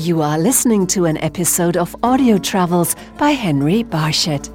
[0.00, 4.48] You are listening to an episode of Audio Travels by Henry Barshett.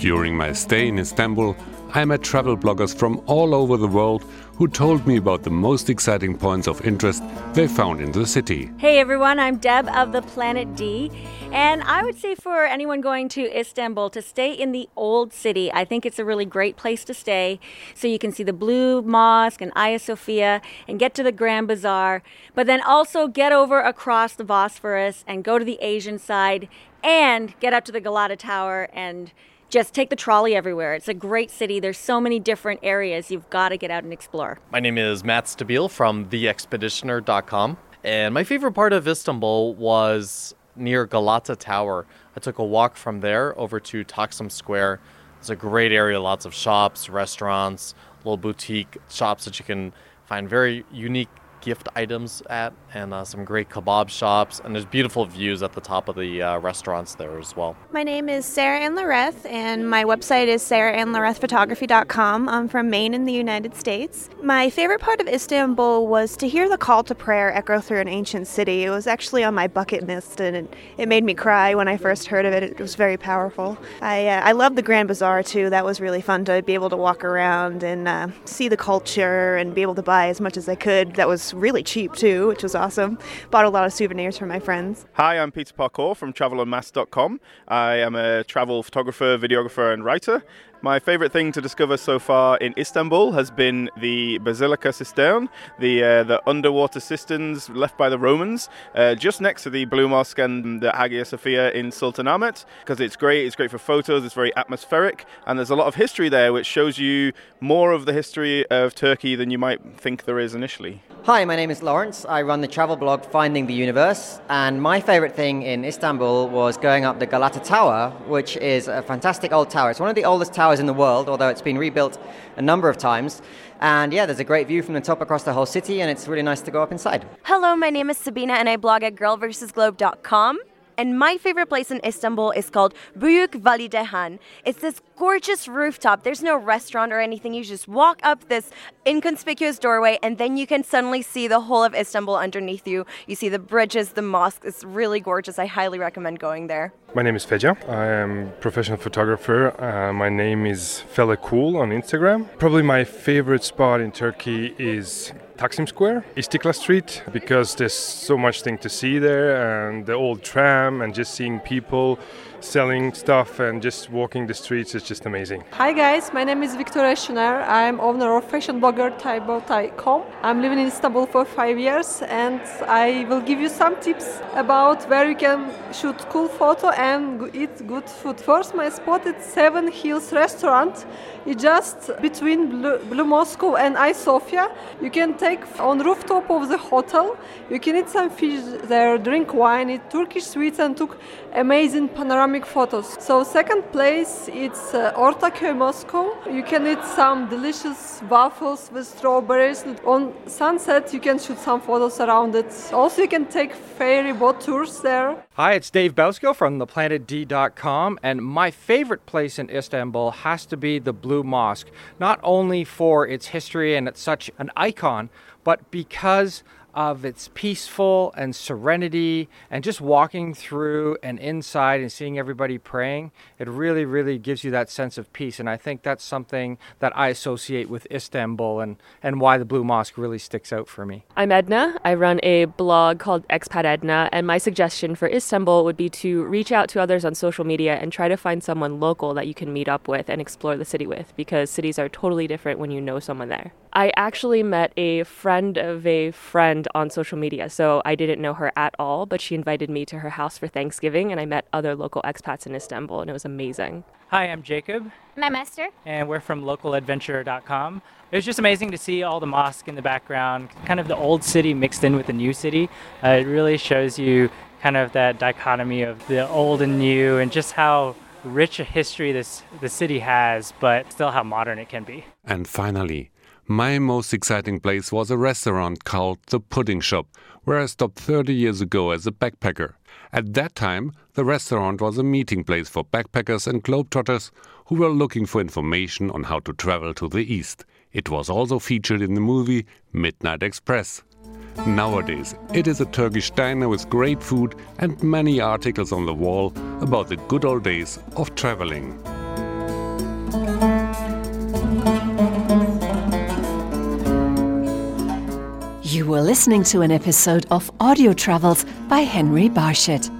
[0.00, 1.54] During my stay in Istanbul,
[1.92, 5.90] I met travel bloggers from all over the world who told me about the most
[5.90, 8.70] exciting points of interest they found in the city.
[8.78, 11.10] Hey everyone, I'm Deb of the Planet D,
[11.52, 15.70] and I would say for anyone going to Istanbul to stay in the old city.
[15.70, 17.60] I think it's a really great place to stay
[17.94, 21.68] so you can see the Blue Mosque and Hagia Sophia and get to the Grand
[21.68, 22.22] Bazaar,
[22.54, 26.70] but then also get over across the Bosphorus and go to the Asian side
[27.04, 29.32] and get up to the Galata Tower and
[29.70, 30.94] just take the trolley everywhere.
[30.94, 31.80] It's a great city.
[31.80, 34.58] There's so many different areas you've got to get out and explore.
[34.72, 37.78] My name is Matt Stabile from theexpeditioner.com.
[38.02, 42.06] And my favorite part of Istanbul was near Galata Tower.
[42.36, 45.00] I took a walk from there over to Taksim Square.
[45.38, 49.92] It's a great area, lots of shops, restaurants, little boutique shops that you can
[50.26, 51.28] find very unique
[51.60, 54.60] gift items at, and uh, some great kebab shops.
[54.64, 57.76] And there's beautiful views at the top of the uh, restaurants there as well.
[57.92, 62.48] My name is Sarah Ann Lareth, and my website is sarahannlarethphotography.com.
[62.48, 64.30] I'm from Maine in the United States.
[64.42, 68.08] My favorite part of Istanbul was to hear the call to prayer echo through an
[68.08, 68.84] ancient city.
[68.84, 72.28] It was actually on my bucket list, and it, made me cry when I first
[72.28, 72.62] heard of it.
[72.62, 73.76] It was very powerful.
[74.00, 75.70] I, uh, I love the Grand Bazaar too.
[75.70, 79.56] That was really fun to be able to walk around and uh, see the culture
[79.56, 81.16] and be able to buy as much as I could.
[81.16, 83.18] That was really cheap too, which was awesome.
[83.50, 85.06] Bought a lot of souvenirs for my friends.
[85.14, 87.40] Hi, I'm Peter Parkorr from travelandmass.com.
[87.68, 90.42] I am a travel photographer, videographer, and writer.
[90.82, 96.02] My favorite thing to discover so far in Istanbul has been the Basilica Cistern, the
[96.02, 100.38] uh, the underwater cisterns left by the Romans, uh, just next to the Blue Mosque
[100.38, 103.44] and the Hagia Sophia in Sultanahmet, because it's great.
[103.44, 104.24] It's great for photos.
[104.24, 108.06] It's very atmospheric, and there's a lot of history there, which shows you more of
[108.06, 111.02] the history of Turkey than you might think there is initially.
[111.24, 112.24] Hi, my name is Laurence.
[112.24, 116.78] I run the travel blog Finding the Universe, and my favorite thing in Istanbul was
[116.78, 119.90] going up the Galata Tower, which is a fantastic old tower.
[119.90, 122.18] It's one of the oldest towers in the world, although it's been rebuilt
[122.56, 123.42] a number of times.
[123.80, 126.28] And yeah, there's a great view from the top across the whole city, and it's
[126.28, 127.26] really nice to go up inside.
[127.44, 130.58] Hello, my name is Sabina, and I blog at girlversusglobe.com.
[131.00, 134.38] And my favorite place in Istanbul is called Büyük Validehan.
[134.66, 136.24] It's this gorgeous rooftop.
[136.24, 137.54] There's no restaurant or anything.
[137.54, 138.68] You just walk up this
[139.06, 143.06] inconspicuous doorway, and then you can suddenly see the whole of Istanbul underneath you.
[143.26, 144.60] You see the bridges, the mosque.
[144.62, 145.58] It's really gorgeous.
[145.58, 146.92] I highly recommend going there.
[147.14, 147.78] My name is Feja.
[147.88, 149.58] I am professional photographer.
[149.82, 152.46] Uh, my name is Fella Cool on Instagram.
[152.58, 158.62] Probably my favorite spot in Turkey is Taksim Square, Istiklal Street, because there's so much
[158.62, 162.18] thing to see there, and the old tram, and just seeing people
[162.60, 165.64] selling stuff and just walking the streets is just amazing.
[165.72, 167.66] Hi guys, my name is Victoria Schner.
[167.66, 170.22] I'm owner of fashion blogger Taibo.com.
[170.42, 175.08] I'm living in Istanbul for five years and I will give you some tips about
[175.08, 178.40] where you can shoot cool photo and eat good food.
[178.40, 181.06] First, my spot is Seven Hills Restaurant.
[181.46, 184.70] It's just between Blue, Blue Moscow and Aya Sofia.
[185.00, 187.36] You can take on rooftop of the hotel.
[187.70, 191.18] You can eat some fish there, drink wine, eat Turkish sweets, and took
[191.54, 193.16] amazing panoramic photos.
[193.20, 196.36] So second place, it's uh, Ortaköy, Moscow.
[196.50, 199.84] You can eat some delicious waffles with strawberries.
[200.04, 202.74] On sunset, you can shoot some photos around it.
[202.92, 205.46] Also, you can take ferry boat tours there.
[205.52, 210.98] Hi, it's Dave Bouskill from theplanetd.com, and my favorite place in Istanbul has to be
[210.98, 215.30] the Blue Mosque, not only for its history and it's such an icon,
[215.62, 216.62] but because
[216.94, 223.30] of its peaceful and serenity and just walking through and inside and seeing everybody praying
[223.58, 225.60] it really really gives you that sense of peace.
[225.60, 229.84] And i think that's something that i associate with istanbul and, and why the blue
[229.84, 231.24] mosque really sticks out for me.
[231.36, 231.98] I'm edna.
[232.04, 236.44] I run a blog called expat edna and my suggestion for istanbul would be to
[236.44, 239.54] reach out to others on social media and try to find someone local that you
[239.54, 242.90] can meet up with and explore the city with because cities are totally different when
[242.90, 243.72] you know someone there.
[243.92, 247.68] I actually met a friend of a friend on social media.
[247.70, 250.68] So I didn't know her at all, but she invited me to her house for
[250.68, 254.04] Thanksgiving, and I met other local expats in Istanbul, and it was amazing.
[254.28, 255.10] Hi, I'm Jacob.
[255.34, 255.88] And I'm Esther.
[256.06, 258.02] And we're from localadventurer.com.
[258.30, 261.16] It was just amazing to see all the mosque in the background, kind of the
[261.16, 262.88] old city mixed in with the new city.
[263.24, 264.50] Uh, it really shows you
[264.82, 269.32] kind of that dichotomy of the old and new and just how rich a history
[269.32, 272.24] this the city has, but still how modern it can be.
[272.44, 273.30] And finally,
[273.70, 277.28] my most exciting place was a restaurant called The Pudding Shop,
[277.62, 279.92] where I stopped 30 years ago as a backpacker.
[280.32, 284.50] At that time, the restaurant was a meeting place for backpackers and globetrotters
[284.86, 287.84] who were looking for information on how to travel to the East.
[288.12, 291.22] It was also featured in the movie Midnight Express.
[291.86, 296.72] Nowadays, it is a Turkish diner with great food and many articles on the wall
[297.00, 299.16] about the good old days of traveling.
[306.30, 310.30] were listening to an episode of Audio Travels by Henry Barshett.